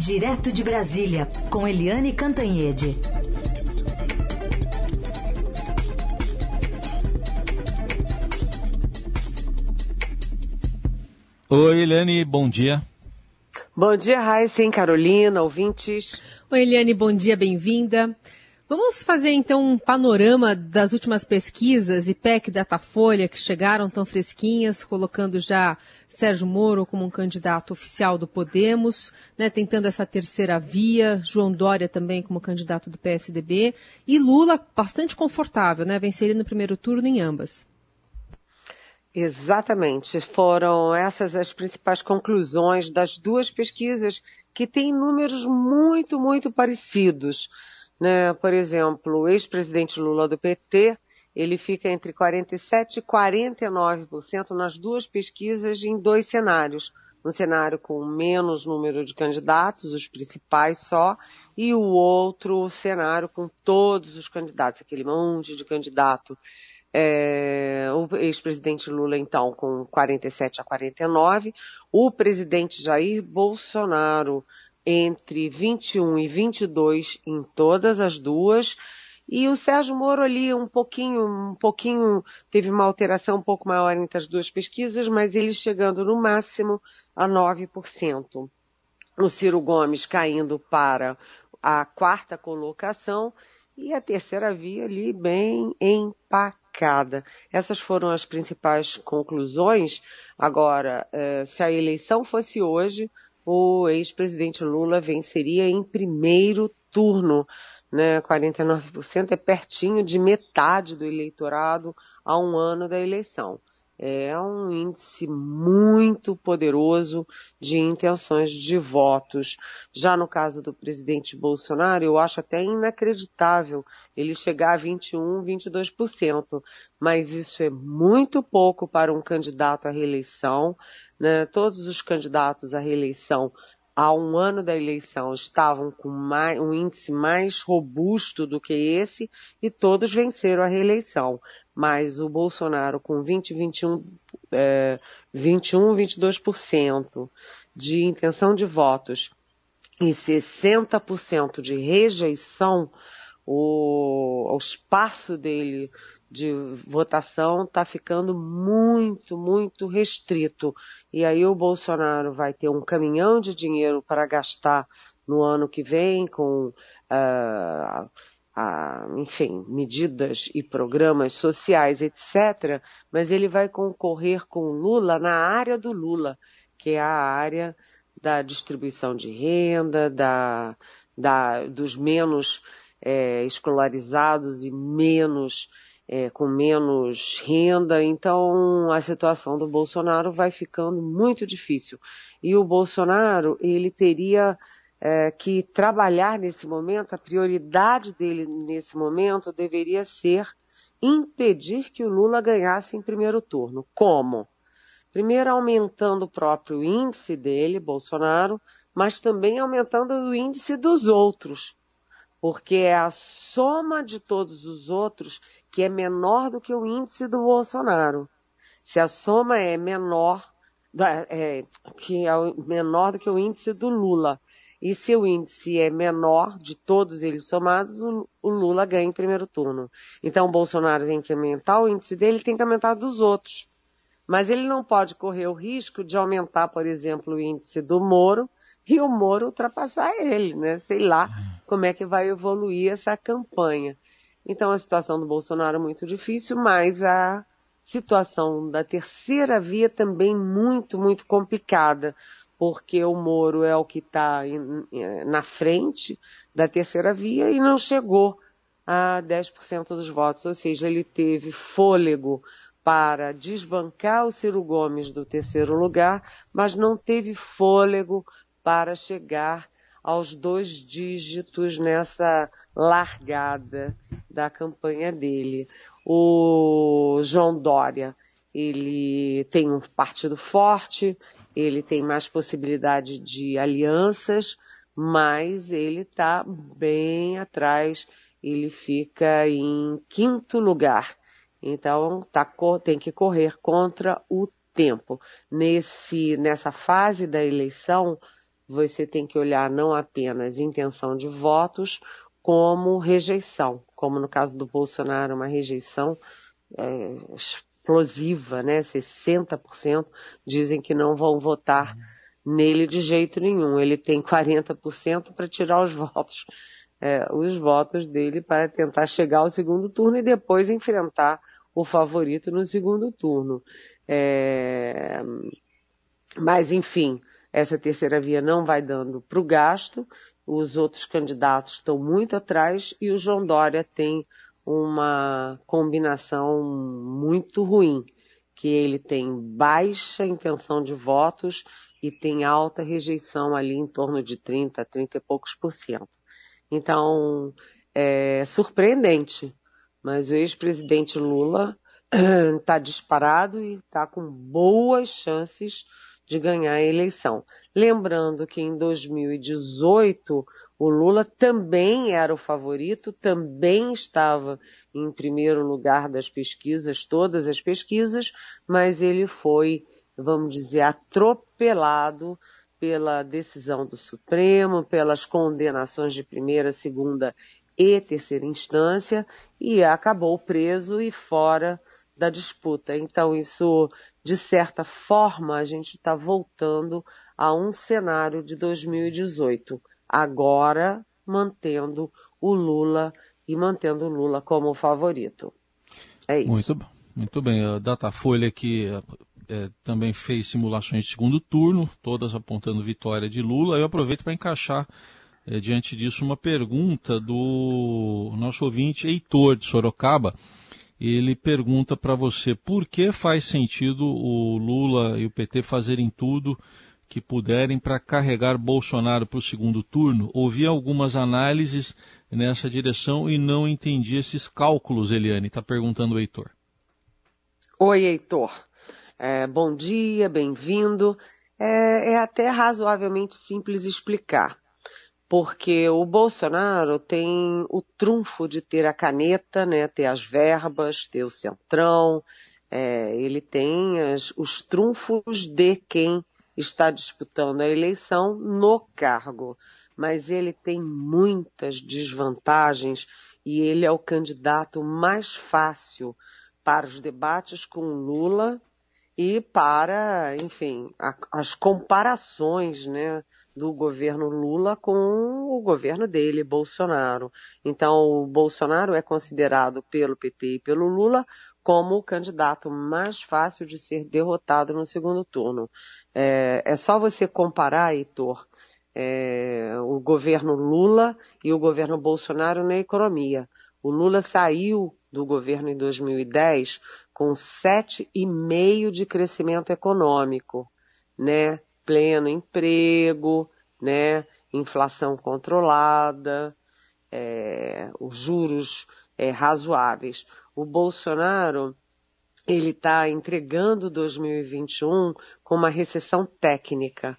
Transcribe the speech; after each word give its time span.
Direto 0.00 0.50
de 0.50 0.64
Brasília, 0.64 1.28
com 1.50 1.68
Eliane 1.68 2.14
Cantanhede. 2.14 2.96
Oi, 11.50 11.82
Eliane, 11.82 12.24
bom 12.24 12.48
dia. 12.48 12.80
Bom 13.76 13.94
dia, 13.94 14.18
Raíssen, 14.18 14.70
Carolina, 14.70 15.42
ouvintes. 15.42 16.18
Oi, 16.50 16.62
Eliane, 16.62 16.94
bom 16.94 17.12
dia, 17.12 17.36
bem-vinda. 17.36 18.16
Vamos 18.70 19.02
fazer 19.02 19.32
então 19.32 19.72
um 19.72 19.76
panorama 19.76 20.54
das 20.54 20.92
últimas 20.92 21.24
pesquisas 21.24 22.06
IPEC 22.06 22.52
Datafolha 22.52 23.28
que 23.28 23.36
chegaram 23.36 23.90
tão 23.90 24.06
fresquinhas, 24.06 24.84
colocando 24.84 25.40
já 25.40 25.76
Sérgio 26.08 26.46
Moro 26.46 26.86
como 26.86 27.04
um 27.04 27.10
candidato 27.10 27.72
oficial 27.72 28.16
do 28.16 28.28
Podemos, 28.28 29.12
né, 29.36 29.50
tentando 29.50 29.88
essa 29.88 30.06
terceira 30.06 30.56
via, 30.60 31.20
João 31.24 31.50
Dória 31.50 31.88
também 31.88 32.22
como 32.22 32.40
candidato 32.40 32.88
do 32.88 32.96
PSDB 32.96 33.74
e 34.06 34.20
Lula 34.20 34.64
bastante 34.76 35.16
confortável, 35.16 35.84
né, 35.84 35.98
venceria 35.98 36.36
no 36.36 36.44
primeiro 36.44 36.76
turno 36.76 37.08
em 37.08 37.20
ambas. 37.20 37.66
Exatamente, 39.12 40.20
foram 40.20 40.94
essas 40.94 41.34
as 41.34 41.52
principais 41.52 42.02
conclusões 42.02 42.88
das 42.88 43.18
duas 43.18 43.50
pesquisas 43.50 44.22
que 44.54 44.64
têm 44.64 44.92
números 44.92 45.44
muito, 45.44 46.20
muito 46.20 46.52
parecidos. 46.52 47.48
Né? 48.00 48.32
Por 48.32 48.54
exemplo, 48.54 49.18
o 49.18 49.28
ex-presidente 49.28 50.00
Lula 50.00 50.26
do 50.26 50.38
PT, 50.38 50.96
ele 51.36 51.58
fica 51.58 51.88
entre 51.88 52.12
47% 52.12 52.96
e 52.96 53.02
49% 53.02 54.50
nas 54.56 54.78
duas 54.78 55.06
pesquisas 55.06 55.82
em 55.82 56.00
dois 56.00 56.26
cenários. 56.26 56.92
Um 57.22 57.30
cenário 57.30 57.78
com 57.78 58.02
menos 58.02 58.64
número 58.64 59.04
de 59.04 59.14
candidatos, 59.14 59.92
os 59.92 60.08
principais 60.08 60.78
só, 60.78 61.18
e 61.54 61.74
o 61.74 61.80
outro 61.82 62.70
cenário 62.70 63.28
com 63.28 63.50
todos 63.62 64.16
os 64.16 64.26
candidatos, 64.26 64.80
aquele 64.80 65.04
monte 65.04 65.54
de 65.54 65.62
candidato. 65.62 66.36
É, 66.92 67.88
o 67.94 68.16
ex-presidente 68.16 68.90
Lula, 68.90 69.16
então, 69.16 69.52
com 69.52 69.84
47 69.84 70.62
a 70.62 70.64
49, 70.64 71.54
o 71.92 72.10
presidente 72.10 72.82
Jair 72.82 73.22
Bolsonaro 73.22 74.44
entre 74.84 75.48
21 75.48 76.18
e 76.18 76.26
22 76.26 77.18
em 77.26 77.42
todas 77.42 78.00
as 78.00 78.18
duas. 78.18 78.76
E 79.28 79.46
o 79.48 79.54
Sérgio 79.54 79.94
Moro 79.94 80.22
ali 80.22 80.52
um 80.52 80.66
pouquinho, 80.66 81.24
um 81.24 81.54
pouquinho, 81.54 82.24
teve 82.50 82.70
uma 82.70 82.84
alteração 82.84 83.38
um 83.38 83.42
pouco 83.42 83.68
maior 83.68 83.96
entre 83.96 84.18
as 84.18 84.26
duas 84.26 84.50
pesquisas, 84.50 85.06
mas 85.06 85.34
ele 85.34 85.54
chegando 85.54 86.04
no 86.04 86.20
máximo 86.20 86.82
a 87.14 87.28
9%. 87.28 88.50
O 89.18 89.28
Ciro 89.28 89.60
Gomes 89.60 90.06
caindo 90.06 90.58
para 90.58 91.16
a 91.62 91.84
quarta 91.84 92.36
colocação 92.36 93.32
e 93.76 93.92
a 93.94 94.00
terceira 94.00 94.52
via 94.52 94.84
ali 94.84 95.12
bem 95.12 95.74
empacada. 95.80 97.24
Essas 97.52 97.78
foram 97.78 98.10
as 98.10 98.24
principais 98.24 98.96
conclusões. 98.96 100.02
Agora, 100.38 101.06
eh, 101.12 101.44
se 101.44 101.62
a 101.62 101.70
eleição 101.70 102.24
fosse 102.24 102.60
hoje, 102.60 103.10
o 103.52 103.88
ex-presidente 103.88 104.62
Lula 104.62 105.00
venceria 105.00 105.68
em 105.68 105.82
primeiro 105.82 106.70
turno. 106.88 107.44
Né? 107.90 108.20
49% 108.20 109.32
é 109.32 109.36
pertinho 109.36 110.04
de 110.04 110.20
metade 110.20 110.94
do 110.94 111.04
eleitorado 111.04 111.94
a 112.24 112.38
um 112.38 112.56
ano 112.56 112.88
da 112.88 113.00
eleição. 113.00 113.60
É 114.02 114.38
um 114.40 114.72
índice 114.72 115.26
muito 115.26 116.34
poderoso 116.34 117.26
de 117.60 117.76
intenções 117.76 118.50
de 118.50 118.78
votos. 118.78 119.58
Já 119.92 120.16
no 120.16 120.26
caso 120.26 120.62
do 120.62 120.72
presidente 120.72 121.36
Bolsonaro, 121.36 122.02
eu 122.02 122.16
acho 122.16 122.40
até 122.40 122.64
inacreditável 122.64 123.84
ele 124.16 124.34
chegar 124.34 124.72
a 124.72 124.76
21, 124.78 125.44
22%. 125.44 126.62
Mas 126.98 127.30
isso 127.30 127.62
é 127.62 127.68
muito 127.68 128.42
pouco 128.42 128.88
para 128.88 129.12
um 129.12 129.20
candidato 129.20 129.86
à 129.86 129.90
reeleição 129.90 130.74
né, 131.20 131.44
todos 131.44 131.86
os 131.86 132.00
candidatos 132.00 132.72
à 132.72 132.78
reeleição 132.78 133.52
há 133.94 134.14
um 134.14 134.38
ano 134.38 134.62
da 134.62 134.74
eleição 134.74 135.34
estavam 135.34 135.90
com 135.90 136.08
mais, 136.08 136.58
um 136.58 136.72
índice 136.72 137.12
mais 137.12 137.60
robusto 137.60 138.46
do 138.46 138.58
que 138.58 138.72
esse 138.72 139.30
e 139.60 139.70
todos 139.70 140.14
venceram 140.14 140.62
a 140.62 140.66
reeleição. 140.66 141.38
Mas 141.80 142.20
o 142.20 142.28
Bolsonaro 142.28 143.00
com 143.00 143.22
20, 143.22 143.54
21, 143.54 144.02
é, 144.52 145.00
21, 145.32 145.96
22% 145.96 147.30
de 147.74 148.04
intenção 148.04 148.54
de 148.54 148.66
votos 148.66 149.30
e 149.98 150.10
60% 150.10 151.62
de 151.62 151.78
rejeição, 151.78 152.90
o, 153.46 154.54
o 154.54 154.58
espaço 154.58 155.38
dele 155.38 155.90
de 156.30 156.52
votação 156.86 157.64
está 157.64 157.82
ficando 157.86 158.34
muito, 158.34 159.38
muito 159.38 159.86
restrito. 159.86 160.74
E 161.10 161.24
aí 161.24 161.46
o 161.46 161.54
Bolsonaro 161.54 162.34
vai 162.34 162.52
ter 162.52 162.68
um 162.68 162.82
caminhão 162.82 163.40
de 163.40 163.54
dinheiro 163.54 164.02
para 164.06 164.26
gastar 164.26 164.86
no 165.26 165.42
ano 165.42 165.66
que 165.66 165.82
vem 165.82 166.26
com, 166.26 166.66
uh, 166.66 168.10
uh, 168.56 169.18
enfim, 169.18 169.64
medidas 169.68 170.50
e 170.54 170.62
programas 170.62 171.32
sociais, 171.32 172.02
etc. 172.02 172.82
Mas 173.10 173.30
ele 173.30 173.48
vai 173.48 173.68
concorrer 173.68 174.46
com 174.46 174.70
Lula 174.70 175.18
na 175.18 175.34
área 175.34 175.78
do 175.78 175.92
Lula, 175.92 176.38
que 176.78 176.90
é 176.90 177.00
a 177.00 177.08
área 177.08 177.76
da 178.20 178.42
distribuição 178.42 179.14
de 179.14 179.30
renda, 179.30 180.10
da, 180.10 180.76
da 181.16 181.66
dos 181.66 181.96
menos 181.96 182.62
é, 183.02 183.44
escolarizados 183.44 184.64
e 184.64 184.70
menos 184.70 185.68
é, 186.12 186.28
com 186.28 186.48
menos 186.48 187.40
renda, 187.46 188.02
então 188.02 188.90
a 188.90 189.00
situação 189.00 189.56
do 189.56 189.68
Bolsonaro 189.68 190.32
vai 190.32 190.50
ficando 190.50 191.00
muito 191.00 191.46
difícil. 191.46 192.00
E 192.42 192.56
o 192.56 192.64
Bolsonaro, 192.64 193.56
ele 193.60 193.92
teria 193.92 194.58
é, 195.00 195.30
que 195.30 195.62
trabalhar 195.62 196.38
nesse 196.38 196.66
momento, 196.66 197.14
a 197.14 197.18
prioridade 197.18 198.12
dele 198.12 198.46
nesse 198.46 198.96
momento 198.96 199.52
deveria 199.52 200.04
ser 200.04 200.46
impedir 201.00 201.90
que 201.90 202.04
o 202.04 202.08
Lula 202.08 202.40
ganhasse 202.40 202.96
em 202.96 203.02
primeiro 203.02 203.40
turno. 203.40 203.86
Como? 203.94 204.46
Primeiro 205.10 205.50
aumentando 205.50 206.24
o 206.24 206.30
próprio 206.30 206.84
índice 206.84 207.36
dele, 207.36 207.80
Bolsonaro, 207.80 208.60
mas 208.94 209.18
também 209.18 209.58
aumentando 209.58 210.12
o 210.12 210.34
índice 210.34 210.76
dos 210.76 211.08
outros 211.08 211.74
porque 212.40 212.76
é 212.76 212.96
a 212.96 213.10
soma 213.10 214.02
de 214.02 214.18
todos 214.18 214.64
os 214.64 214.88
outros 214.88 215.40
que 215.70 215.82
é 215.82 215.88
menor 215.88 216.50
do 216.50 216.60
que 216.60 216.74
o 216.74 216.86
índice 216.86 217.28
do 217.28 217.38
Bolsonaro. 217.38 218.28
Se 218.82 218.98
a 218.98 219.06
soma 219.06 219.58
é 219.58 219.76
menor, 219.76 220.50
é, 221.28 221.64
que 221.98 222.26
é 222.26 222.32
menor 222.66 223.12
do 223.12 223.18
que 223.18 223.28
o 223.28 223.38
índice 223.38 223.74
do 223.74 223.90
Lula, 223.90 224.40
e 224.80 224.94
se 224.94 225.14
o 225.14 225.26
índice 225.26 225.78
é 225.78 225.90
menor 225.90 226.58
de 226.58 226.74
todos 226.74 227.22
eles 227.22 227.46
somados, 227.46 228.00
o, 228.00 228.26
Lula 228.42 228.86
ganha 228.86 229.08
em 229.08 229.12
primeiro 229.12 229.46
turno. 229.46 229.90
Então 230.22 230.46
o 230.46 230.50
Bolsonaro 230.50 231.06
tem 231.06 231.20
que 231.20 231.32
aumentar 231.32 231.80
o 231.80 231.88
índice 231.88 232.16
dele, 232.16 232.42
tem 232.42 232.56
que 232.56 232.62
aumentar 232.62 232.94
dos 232.94 233.20
outros. 233.20 233.68
Mas 234.26 234.48
ele 234.48 234.66
não 234.66 234.82
pode 234.82 235.14
correr 235.14 235.48
o 235.48 235.52
risco 235.52 236.02
de 236.02 236.16
aumentar, 236.16 236.68
por 236.68 236.86
exemplo, 236.86 237.34
o 237.34 237.40
índice 237.40 237.82
do 237.82 238.00
Moro, 238.00 238.48
e 238.88 239.00
o 239.00 239.08
Moro 239.08 239.46
ultrapassar 239.46 240.12
ele, 240.18 240.54
né? 240.54 240.78
Sei 240.78 240.98
lá 240.98 241.28
como 241.66 241.84
é 241.84 241.92
que 241.92 242.06
vai 242.06 242.28
evoluir 242.28 242.92
essa 242.92 243.16
campanha. 243.16 243.96
Então 244.44 244.72
a 244.72 244.78
situação 244.78 245.20
do 245.20 245.26
Bolsonaro 245.26 245.76
é 245.76 245.80
muito 245.80 246.06
difícil, 246.06 246.56
mas 246.56 247.02
a 247.02 247.44
situação 247.82 248.70
da 248.70 248.84
terceira 248.84 249.60
via 249.60 249.88
também 249.88 250.36
muito, 250.36 250.98
muito 250.98 251.26
complicada, 251.26 252.14
porque 252.60 253.02
o 253.02 253.14
Moro 253.14 253.64
é 253.64 253.74
o 253.74 253.86
que 253.86 254.00
está 254.00 254.42
na 255.24 255.42
frente 255.42 256.20
da 256.54 256.68
terceira 256.68 257.14
via 257.14 257.50
e 257.50 257.58
não 257.58 257.78
chegou 257.78 258.38
a 258.86 259.22
10% 259.26 259.88
dos 259.88 260.10
votos, 260.10 260.44
ou 260.44 260.52
seja, 260.52 260.86
ele 260.86 261.02
teve 261.02 261.50
fôlego 261.50 262.42
para 262.84 263.32
desbancar 263.32 264.26
o 264.26 264.30
Ciro 264.30 264.62
Gomes 264.62 265.10
do 265.10 265.24
terceiro 265.24 265.74
lugar, 265.74 266.22
mas 266.52 266.74
não 266.74 266.98
teve 266.98 267.32
fôlego 267.32 268.26
para 268.62 268.94
chegar 268.94 269.66
aos 270.02 270.34
dois 270.34 270.68
dígitos 270.68 271.78
nessa 271.78 272.50
largada 272.76 273.96
da 274.28 274.50
campanha 274.50 275.10
dele. 275.10 275.66
O 276.04 277.22
João 277.22 277.58
Dória, 277.58 278.14
ele 278.52 279.44
tem 279.44 279.72
um 279.72 279.80
partido 279.80 280.36
forte, 280.36 281.16
ele 281.54 281.82
tem 281.82 282.02
mais 282.02 282.28
possibilidade 282.28 283.18
de 283.18 283.58
alianças, 283.58 284.56
mas 284.94 285.72
ele 285.72 286.02
está 286.02 286.44
bem 286.76 287.38
atrás, 287.38 288.06
ele 288.42 288.70
fica 288.70 289.48
em 289.48 290.00
quinto 290.08 290.58
lugar. 290.58 291.16
Então 291.62 292.20
tá, 292.32 292.44
tem 292.82 292.98
que 292.98 293.12
correr 293.12 293.58
contra 293.60 294.22
o 294.28 294.46
tempo. 294.72 295.20
Nesse, 295.50 296.36
nessa 296.36 296.72
fase 296.72 297.26
da 297.26 297.44
eleição, 297.44 298.18
você 298.66 299.06
tem 299.06 299.26
que 299.26 299.38
olhar 299.38 299.70
não 299.70 299.94
apenas 299.94 300.58
intenção 300.58 301.16
de 301.16 301.28
votos, 301.28 302.00
como 302.42 302.98
rejeição, 302.98 303.84
como 303.94 304.18
no 304.18 304.28
caso 304.28 304.56
do 304.56 304.66
Bolsonaro, 304.66 305.34
uma 305.34 305.46
rejeição 305.46 306.16
é, 306.78 307.16
explosiva, 307.80 308.62
né? 308.62 308.80
60% 308.80 310.06
dizem 310.46 310.80
que 310.80 310.94
não 310.94 311.16
vão 311.16 311.38
votar 311.38 311.96
nele 312.44 312.86
de 312.86 313.00
jeito 313.00 313.40
nenhum. 313.40 313.78
Ele 313.78 313.96
tem 313.96 314.22
40% 314.22 315.32
para 315.34 315.48
tirar 315.48 315.82
os 315.82 315.90
votos, 315.92 316.44
é, 317.00 317.26
os 317.32 317.56
votos 317.56 318.06
dele 318.06 318.40
para 318.40 318.68
tentar 318.68 319.06
chegar 319.06 319.40
ao 319.40 319.50
segundo 319.50 319.88
turno 319.88 320.18
e 320.18 320.22
depois 320.22 320.70
enfrentar 320.70 321.40
o 321.74 321.84
favorito 321.84 322.50
no 322.50 322.64
segundo 322.64 323.10
turno. 323.10 323.62
É, 324.06 325.18
mas, 326.38 326.70
enfim, 326.70 327.20
essa 327.52 327.78
terceira 327.78 328.20
via 328.20 328.40
não 328.40 328.64
vai 328.64 328.82
dando 328.82 329.20
para 329.20 329.40
o 329.40 329.44
gasto, 329.44 330.06
os 330.46 330.76
outros 330.76 331.04
candidatos 331.04 331.74
estão 331.74 331.98
muito 331.98 332.36
atrás 332.36 332.94
e 333.00 333.10
o 333.10 333.18
João 333.18 333.44
Dória 333.44 333.84
tem 333.84 334.26
uma 334.70 335.60
combinação 335.66 336.62
muito 336.62 337.64
ruim, 337.64 338.04
que 338.54 338.68
ele 338.68 338.98
tem 338.98 339.36
baixa 339.40 340.24
intenção 340.24 340.82
de 340.82 340.94
votos 340.94 341.64
e 342.00 342.10
tem 342.12 342.44
alta 342.44 342.82
rejeição 342.82 343.56
ali 343.56 343.74
em 343.74 343.86
torno 343.86 344.22
de 344.22 344.36
30, 344.36 344.84
30 344.84 345.16
e 345.16 345.20
poucos 345.20 345.54
por 345.54 345.72
cento. 345.72 346.08
Então, 346.70 347.52
é 347.92 348.44
surpreendente, 348.44 349.52
mas 350.02 350.30
o 350.30 350.34
ex-presidente 350.36 351.18
Lula 351.18 351.76
está 352.58 352.78
disparado 352.78 353.60
e 353.60 353.74
está 353.74 354.06
com 354.06 354.30
boas 354.30 355.08
chances 355.08 355.84
de 356.30 356.38
ganhar 356.38 356.74
a 356.74 356.80
eleição. 356.80 357.44
Lembrando 357.74 358.46
que 358.46 358.60
em 358.60 358.78
2018 358.78 360.46
o 360.78 360.88
Lula 360.88 361.24
também 361.24 362.14
era 362.14 362.32
o 362.32 362.36
favorito, 362.36 363.12
também 363.12 363.92
estava 363.92 364.58
em 364.94 365.10
primeiro 365.10 365.66
lugar 365.66 366.08
das 366.08 366.28
pesquisas, 366.28 367.04
todas 367.04 367.48
as 367.48 367.60
pesquisas, 367.60 368.30
mas 368.64 369.02
ele 369.02 369.26
foi, 369.26 369.84
vamos 370.16 370.54
dizer, 370.54 370.82
atropelado 370.82 372.38
pela 372.78 373.24
decisão 373.24 373.84
do 373.84 373.96
Supremo, 373.96 374.84
pelas 374.84 375.24
condenações 375.24 376.14
de 376.14 376.22
primeira, 376.22 376.70
segunda 376.70 377.34
e 377.76 378.00
terceira 378.00 378.46
instância 378.46 379.26
e 379.60 379.82
acabou 379.82 380.38
preso 380.38 381.00
e 381.00 381.10
fora 381.10 381.80
da 382.20 382.28
disputa. 382.28 382.94
Então, 382.94 383.34
isso, 383.34 383.88
de 384.22 384.36
certa 384.36 384.84
forma, 384.84 385.56
a 385.56 385.64
gente 385.64 385.96
está 385.96 386.14
voltando 386.14 387.02
a 387.36 387.54
um 387.54 387.72
cenário 387.72 388.44
de 388.44 388.54
2018, 388.54 389.80
agora 390.06 391.04
mantendo 391.26 392.12
o 392.38 392.54
Lula 392.54 393.10
e 393.48 393.56
mantendo 393.56 394.04
o 394.04 394.08
Lula 394.10 394.42
como 394.42 394.74
favorito. 394.74 395.50
É 396.28 396.40
isso. 396.40 396.50
Muito, 396.50 396.78
muito 397.16 397.40
bem. 397.40 397.64
A 397.64 397.78
Datafolha 397.78 398.48
aqui 398.48 398.86
é, 399.48 399.70
também 399.82 400.12
fez 400.12 400.48
simulações 400.48 401.04
de 401.04 401.12
segundo 401.12 401.40
turno, 401.40 401.88
todas 402.02 402.34
apontando 402.34 402.84
vitória 402.84 403.30
de 403.30 403.40
Lula. 403.40 403.78
Eu 403.78 403.86
aproveito 403.86 404.22
para 404.22 404.34
encaixar 404.34 404.86
é, 405.46 405.58
diante 405.58 405.96
disso 405.96 406.22
uma 406.22 406.36
pergunta 406.36 407.18
do 407.18 408.34
nosso 408.36 408.66
ouvinte 408.66 409.08
Heitor 409.08 409.56
de 409.56 409.64
Sorocaba 409.64 410.34
ele 411.00 411.34
pergunta 411.34 411.96
para 411.96 412.14
você 412.14 412.54
por 412.54 412.86
que 412.86 413.10
faz 413.10 413.44
sentido 413.44 414.04
o 414.04 414.58
Lula 414.58 415.18
e 415.18 415.24
o 415.24 415.30
PT 415.30 415.62
fazerem 415.62 416.10
tudo 416.10 416.58
que 417.08 417.20
puderem 417.20 417.78
para 417.78 417.98
carregar 417.98 418.58
Bolsonaro 418.58 419.26
para 419.26 419.38
o 419.38 419.42
segundo 419.42 419.82
turno. 419.82 420.30
Ouvi 420.34 420.66
algumas 420.66 421.16
análises 421.16 421.96
nessa 422.30 422.68
direção 422.68 423.28
e 423.28 423.38
não 423.38 423.66
entendi 423.66 424.16
esses 424.16 424.46
cálculos, 424.46 425.10
Eliane. 425.10 425.48
Está 425.48 425.62
perguntando 425.62 426.14
o 426.14 426.20
Heitor. 426.20 426.50
Oi, 427.78 428.04
Heitor. 428.04 428.52
É, 429.18 429.46
bom 429.46 429.74
dia, 429.74 430.28
bem-vindo. 430.28 431.18
É, 431.58 432.12
é 432.12 432.18
até 432.18 432.48
razoavelmente 432.48 433.36
simples 433.36 433.84
explicar 433.84 434.60
porque 435.30 435.88
o 435.88 436.04
Bolsonaro 436.04 436.98
tem 436.98 437.64
o 437.70 437.80
trunfo 437.80 438.48
de 438.48 438.60
ter 438.60 438.84
a 438.84 438.92
caneta, 438.92 439.64
né, 439.64 439.86
ter 439.86 440.06
as 440.06 440.24
verbas, 440.24 441.06
ter 441.06 441.22
o 441.22 441.30
centrão, 441.30 442.20
é, 442.68 443.14
ele 443.14 443.40
tem 443.40 444.00
as, 444.00 444.32
os 444.36 444.60
trunfos 444.60 445.46
de 445.46 445.76
quem 445.76 446.24
está 446.56 446.90
disputando 446.90 447.60
a 447.60 447.68
eleição 447.68 448.34
no 448.34 448.80
cargo, 448.96 449.56
mas 449.96 450.30
ele 450.30 450.52
tem 450.52 450.82
muitas 450.82 451.80
desvantagens 451.80 453.06
e 453.46 453.60
ele 453.60 453.86
é 453.86 453.90
o 453.90 454.00
candidato 454.00 454.82
mais 454.82 455.36
fácil 455.36 456.16
para 456.64 456.88
os 456.88 456.98
debates 456.98 457.64
com 457.64 457.82
Lula 457.82 458.60
e 459.22 459.38
para, 459.38 460.34
enfim, 460.36 460.94
a, 460.98 461.14
as 461.30 461.54
comparações, 461.54 462.86
né, 462.86 463.22
do 463.54 463.70
governo 463.70 464.30
Lula 464.30 464.76
com 464.76 464.94
o 464.94 465.60
governo 465.60 466.08
dele, 466.08 466.42
Bolsonaro. 466.42 467.30
Então, 467.62 467.98
o 467.98 468.26
Bolsonaro 468.26 468.94
é 468.94 469.02
considerado 469.02 469.82
pelo 469.82 470.16
PT 470.16 470.54
e 470.54 470.58
pelo 470.58 470.88
Lula 470.88 471.26
como 471.62 471.96
o 471.96 472.02
candidato 472.02 472.70
mais 472.70 473.20
fácil 473.20 473.66
de 473.66 473.78
ser 473.78 474.06
derrotado 474.06 474.72
no 474.72 474.86
segundo 474.86 475.22
turno. 475.22 475.68
É, 476.14 476.62
é 476.64 476.74
só 476.74 476.98
você 476.98 477.28
comparar, 477.28 477.94
Heitor, 477.94 478.46
é, 478.94 479.74
o 479.82 480.00
governo 480.00 480.54
Lula 480.54 481.14
e 481.44 481.52
o 481.52 481.58
governo 481.58 481.98
Bolsonaro 481.98 482.64
na 482.64 482.76
economia. 482.76 483.46
O 483.82 483.90
Lula 483.90 484.22
saiu 484.22 484.96
do 485.12 485.26
governo 485.26 485.68
em 485.68 485.76
2010 485.76 486.80
com 487.20 487.34
7,5% 487.34 488.90
de 488.90 489.04
crescimento 489.04 489.68
econômico, 489.68 490.66
né? 491.18 491.60
pleno 491.84 492.30
emprego, 492.30 493.50
né? 493.78 494.24
Inflação 494.50 495.18
controlada, 495.18 496.56
é, 497.12 497.90
os 498.00 498.16
juros 498.16 498.86
é, 499.18 499.28
razoáveis. 499.28 500.24
O 500.56 500.64
Bolsonaro 500.64 501.76
ele 502.46 502.70
está 502.70 503.06
entregando 503.06 503.90
2021 503.90 505.12
com 505.44 505.56
uma 505.56 505.68
recessão 505.68 506.24
técnica. 506.24 507.18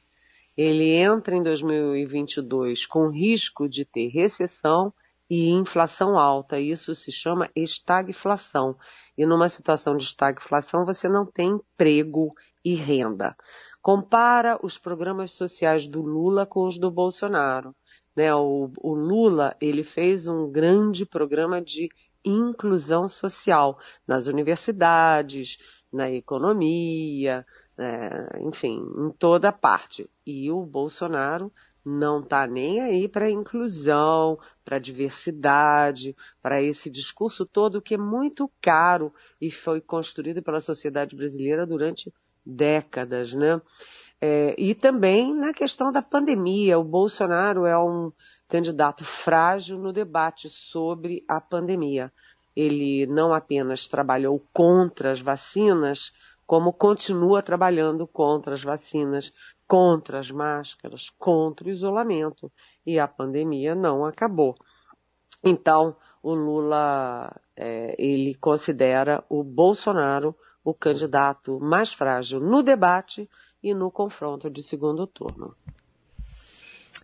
Ele 0.57 0.95
entra 0.95 1.36
em 1.36 1.44
2022 1.44 2.88
com 2.88 3.07
risco 3.09 3.70
de 3.70 3.86
ter 3.86 4.08
recessão 4.08 4.91
e 5.32 5.50
inflação 5.50 6.20
alta. 6.20 6.60
Isso 6.60 6.94
se 6.94 7.12
chama 7.12 7.50
estagflação. 7.56 8.76
E 9.18 9.26
numa 9.26 9.48
situação 9.48 9.96
de 9.96 10.04
estagflação 10.04 10.86
você 10.86 11.08
não 11.08 11.26
tem 11.26 11.52
emprego 11.52 12.34
e 12.64 12.76
renda 12.76 13.36
compara 13.82 14.60
os 14.64 14.78
programas 14.78 15.32
sociais 15.32 15.88
do 15.88 16.02
Lula 16.02 16.46
com 16.46 16.68
os 16.68 16.78
do 16.78 16.92
Bolsonaro. 16.92 17.76
Né? 18.16 18.34
O, 18.34 18.72
o 18.78 18.94
Lula 18.94 19.56
ele 19.60 19.84
fez 19.84 20.28
um 20.28 20.50
grande 20.50 21.06
programa 21.06 21.62
de 21.62 21.90
inclusão 22.24 23.08
social 23.08 23.80
nas 24.08 24.28
universidades, 24.28 25.58
na 25.92 26.12
economia, 26.12 27.46
né? 27.76 28.28
enfim, 28.42 28.80
em 28.98 29.10
toda 29.18 29.52
parte. 29.52 30.10
E 30.26 30.52
o 30.52 30.64
Bolsonaro 30.64 31.52
não 31.84 32.20
está 32.20 32.46
nem 32.46 32.80
aí 32.82 33.08
para 33.08 33.26
a 33.26 33.32
inclusão, 33.32 34.38
para 34.64 34.76
a 34.76 34.80
diversidade, 34.80 36.16
para 36.42 36.62
esse 36.62 36.90
discurso 36.90 37.46
todo 37.46 37.82
que 37.82 37.96
é 37.96 37.98
muito 37.98 38.50
caro 38.62 39.14
e 39.40 39.50
foi 39.50 39.82
construído 39.82 40.42
pela 40.42 40.60
sociedade 40.60 41.16
brasileira 41.16 41.66
durante 41.66 42.14
décadas, 42.46 43.34
né? 43.34 43.62
É, 44.20 44.54
e 44.56 44.76
também 44.76 45.36
na 45.36 45.52
questão 45.52 45.92
da 45.92 46.02
pandemia. 46.02 46.78
O 46.78 46.84
Bolsonaro 46.84 47.66
é 47.66 47.78
um 47.78 48.12
candidato 48.48 49.04
frágil 49.04 49.80
no 49.80 49.92
debate 49.92 50.48
sobre 50.50 51.24
a 51.28 51.42
pandemia. 51.42 52.12
Ele 52.56 53.08
não 53.08 53.34
apenas 53.34 53.88
trabalhou 53.88 54.46
contra 54.54 55.12
as 55.12 55.20
vacinas, 55.20 56.14
como 56.46 56.74
continua 56.74 57.42
trabalhando 57.42 58.06
contra 58.06 58.54
as 58.54 58.62
vacinas, 58.62 59.34
contra 59.72 60.20
as 60.20 60.30
máscaras, 60.30 61.10
contra 61.18 61.66
o 61.66 61.72
isolamento. 61.72 62.51
E 62.86 63.00
a 63.00 63.08
pandemia 63.08 63.74
não 63.74 64.04
acabou. 64.04 64.54
Então, 65.42 65.96
o 66.22 66.34
Lula, 66.34 67.34
é, 67.56 67.96
ele 67.98 68.36
considera 68.36 69.24
o 69.30 69.42
Bolsonaro 69.46 70.36
o 70.62 70.74
candidato 70.74 71.58
mais 71.62 71.94
frágil 71.94 72.42
no 72.42 72.62
debate 72.62 73.30
e 73.63 73.74
no 73.74 73.90
confronto 73.90 74.50
de 74.50 74.62
segundo 74.62 75.08
turno. 75.08 75.56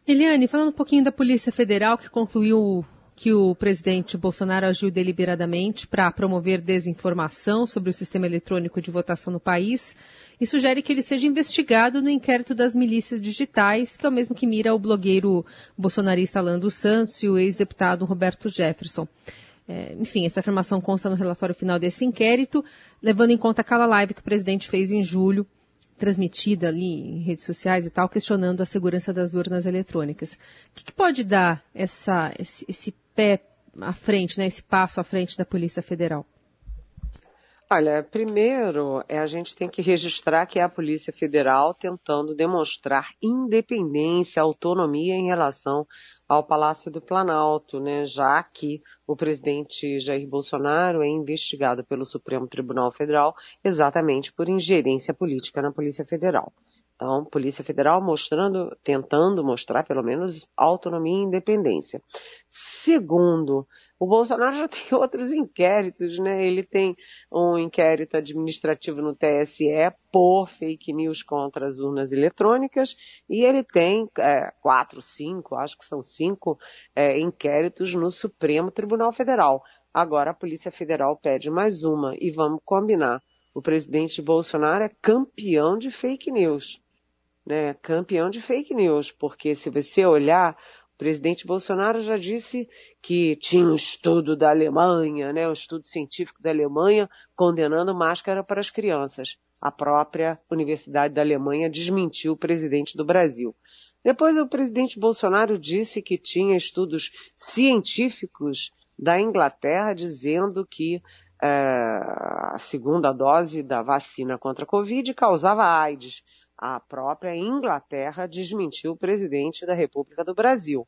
Eliane, 0.06 0.46
falando 0.50 0.68
um 0.68 0.74
pouquinho 0.74 1.06
da 1.06 1.12
Polícia 1.12 1.54
Federal 1.54 1.98
que 1.98 2.10
concluiu 2.10 2.86
que 3.18 3.34
o 3.34 3.56
presidente 3.56 4.16
Bolsonaro 4.16 4.68
agiu 4.68 4.92
deliberadamente 4.92 5.88
para 5.88 6.12
promover 6.12 6.62
desinformação 6.62 7.66
sobre 7.66 7.90
o 7.90 7.94
sistema 7.94 8.28
eletrônico 8.28 8.80
de 8.80 8.92
votação 8.92 9.34
no 9.34 9.40
país 9.40 9.96
e 10.40 10.46
sugere 10.46 10.84
que 10.84 10.94
ele 10.94 11.02
seja 11.02 11.26
investigado 11.26 12.00
no 12.00 12.12
inquérito 12.12 12.54
das 12.54 12.76
milícias 12.76 13.20
digitais, 13.20 13.98
que 13.98 14.06
é 14.06 14.10
o 14.10 14.12
mesmo 14.12 14.36
que 14.36 14.46
mira 14.46 14.72
o 14.76 14.78
blogueiro 14.78 15.44
bolsonarista 15.76 16.40
Lando 16.40 16.70
Santos 16.70 17.24
e 17.24 17.28
o 17.28 17.40
ex-deputado 17.40 18.06
Roberto 18.06 18.50
Jefferson. 18.50 19.08
É, 19.68 19.96
enfim, 20.00 20.28
essa 20.28 20.40
afirmação 20.40 20.80
consta 20.80 21.10
no 21.10 21.16
relatório 21.16 21.56
final 21.56 21.80
desse 21.80 22.06
inquérito, 22.06 22.64
levando 23.02 23.32
em 23.32 23.38
conta 23.38 23.62
aquela 23.62 23.88
live 23.88 24.14
que 24.14 24.22
o 24.22 24.24
presidente 24.24 24.70
fez 24.70 24.92
em 24.92 25.02
julho, 25.02 25.44
transmitida 25.98 26.68
ali 26.68 26.86
em 26.86 27.24
redes 27.24 27.44
sociais 27.44 27.88
e 27.88 27.90
tal, 27.90 28.08
questionando 28.08 28.62
a 28.62 28.66
segurança 28.66 29.12
das 29.12 29.34
urnas 29.34 29.66
eletrônicas. 29.66 30.34
O 30.34 30.76
que, 30.76 30.86
que 30.86 30.94
pode 30.94 31.24
dar 31.24 31.64
essa, 31.74 32.32
esse, 32.38 32.64
esse 32.70 32.94
pé 33.18 33.42
à 33.82 33.94
frente, 33.94 34.38
né, 34.38 34.46
esse 34.46 34.62
passo 34.62 35.00
à 35.00 35.04
frente 35.04 35.36
da 35.36 35.44
Polícia 35.44 35.82
Federal? 35.82 36.24
Olha, 37.70 38.02
primeiro 38.02 39.04
é 39.10 39.20
a 39.20 39.28
gente 39.28 39.54
tem 39.54 39.68
que 39.68 39.82
registrar 39.82 40.46
que 40.46 40.58
é 40.58 40.62
a 40.64 40.70
Polícia 40.70 41.12
Federal 41.12 41.74
tentando 41.74 42.34
demonstrar 42.34 43.10
independência, 43.22 44.42
autonomia 44.42 45.16
em 45.16 45.28
relação 45.28 45.86
ao 46.30 46.46
Palácio 46.46 46.90
do 46.90 47.02
Planalto, 47.02 47.82
né, 47.82 48.06
já 48.06 48.42
que 48.42 48.82
o 49.06 49.18
presidente 49.18 50.00
Jair 50.00 50.26
Bolsonaro 50.26 51.04
é 51.04 51.10
investigado 51.10 51.84
pelo 51.84 52.06
Supremo 52.06 52.48
Tribunal 52.48 52.90
Federal 52.90 53.36
exatamente 53.62 54.32
por 54.32 54.48
ingerência 54.48 55.14
política 55.14 55.62
na 55.62 55.72
Polícia 55.72 56.06
Federal. 56.06 56.54
Então, 56.98 57.24
Polícia 57.25 57.63
Federal 57.63 58.01
mostrando, 58.01 58.75
tentando 58.84 59.44
mostrar 59.44 59.84
pelo 59.84 60.01
menos 60.01 60.50
autonomia 60.58 61.20
e 61.20 61.25
independência. 61.25 62.01
Segundo, 62.50 63.68
o 64.00 64.08
Bolsonaro 64.08 64.56
já 64.56 64.66
tem 64.68 64.98
outros 64.98 65.32
inquéritos, 65.32 66.18
né? 66.18 66.44
Ele 66.44 66.63
tem 66.63 66.98
um 67.32 67.56
inquérito 67.56 68.18
administrativo 68.18 69.00
no 69.00 69.16
TSE 69.16 69.70
por 70.12 70.48
fake 70.48 70.92
news 70.92 71.22
contra 71.22 71.68
as 71.68 71.77
urnas 71.77 72.12
eletrônicas 72.12 72.96
e 73.30 73.46
ele 73.46 73.63
tem 73.63 74.10
é, 74.18 74.51
quatro, 74.60 75.00
cinco, 75.00 75.54
acho 75.54 75.77
que 75.77 75.86
são 75.86 76.01
cinco 76.01 76.58
é, 76.96 77.20
inquéritos 77.20 77.94
no 77.94 78.10
Supremo 78.10 78.72
Tribunal 78.72 79.13
Federal. 79.13 79.63
Agora 79.94 80.32
a 80.32 80.34
Polícia 80.34 80.72
Federal 80.72 81.16
pede 81.16 81.51
mais 81.51 81.84
uma 81.84 82.16
e 82.20 82.32
vamos 82.32 82.60
combinar. 82.66 83.22
O 83.54 83.62
presidente 83.62 84.20
Bolsonaro 84.20 84.84
é 84.84 84.89
campeão 85.00 85.77
de 85.77 85.92
fake 85.92 86.32
news 86.32 86.82
né, 87.48 87.74
campeão 87.75 88.30
de 88.30 88.42
fake 88.42 88.75
news, 88.75 89.10
porque 89.10 89.56
se 89.56 89.70
você 89.70 90.06
olhar, 90.06 90.58
o 90.94 90.98
presidente 90.98 91.48
Bolsonaro 91.48 92.01
já 92.01 92.18
disse 92.18 92.68
que 93.01 93.38
tinha 93.38 93.66
um 93.66 93.74
estudo 93.74 94.36
da 94.36 94.50
Alemanha, 94.50 95.32
né, 95.32 95.48
um 95.48 95.54
estudo 95.54 95.88
científico 95.88 96.44
da 96.44 96.50
Alemanha 96.50 97.10
condenando 97.36 97.96
máscara 97.96 98.44
para 98.44 98.60
as 98.60 98.70
crianças. 98.70 99.38
A 99.62 99.72
própria 99.72 100.38
Universidade 100.51 101.13
da 101.13 101.22
Alemanha 101.22 101.70
desmentiu 101.70 102.34
o 102.34 102.38
presidente 102.38 102.98
do 102.98 103.06
Brasil. 103.06 103.56
Depois 104.04 104.38
o 104.38 104.48
presidente 104.48 105.00
Bolsonaro 105.00 105.58
disse 105.58 106.01
que 106.01 106.18
tinha 106.18 106.58
estudos 106.58 107.12
científicos 107.36 108.72
da 109.00 109.20
Inglaterra 109.20 109.94
dizendo 109.94 110.68
que 110.70 111.01
é, 111.42 111.48
a 111.48 112.58
segunda 112.60 113.13
dose 113.13 113.63
da 113.63 113.82
vacina 113.82 114.38
contra 114.38 114.66
a 114.66 114.68
Covid 114.68 115.13
causava 115.13 115.63
AIDS 115.63 116.24
a 116.58 116.80
própria 116.80 117.36
Inglaterra 117.36 118.28
desmentiu 118.28 118.94
o 118.94 118.98
presidente 118.98 119.66
da 119.66 119.74
República 119.74 120.24
do 120.24 120.34
Brasil. 120.34 120.88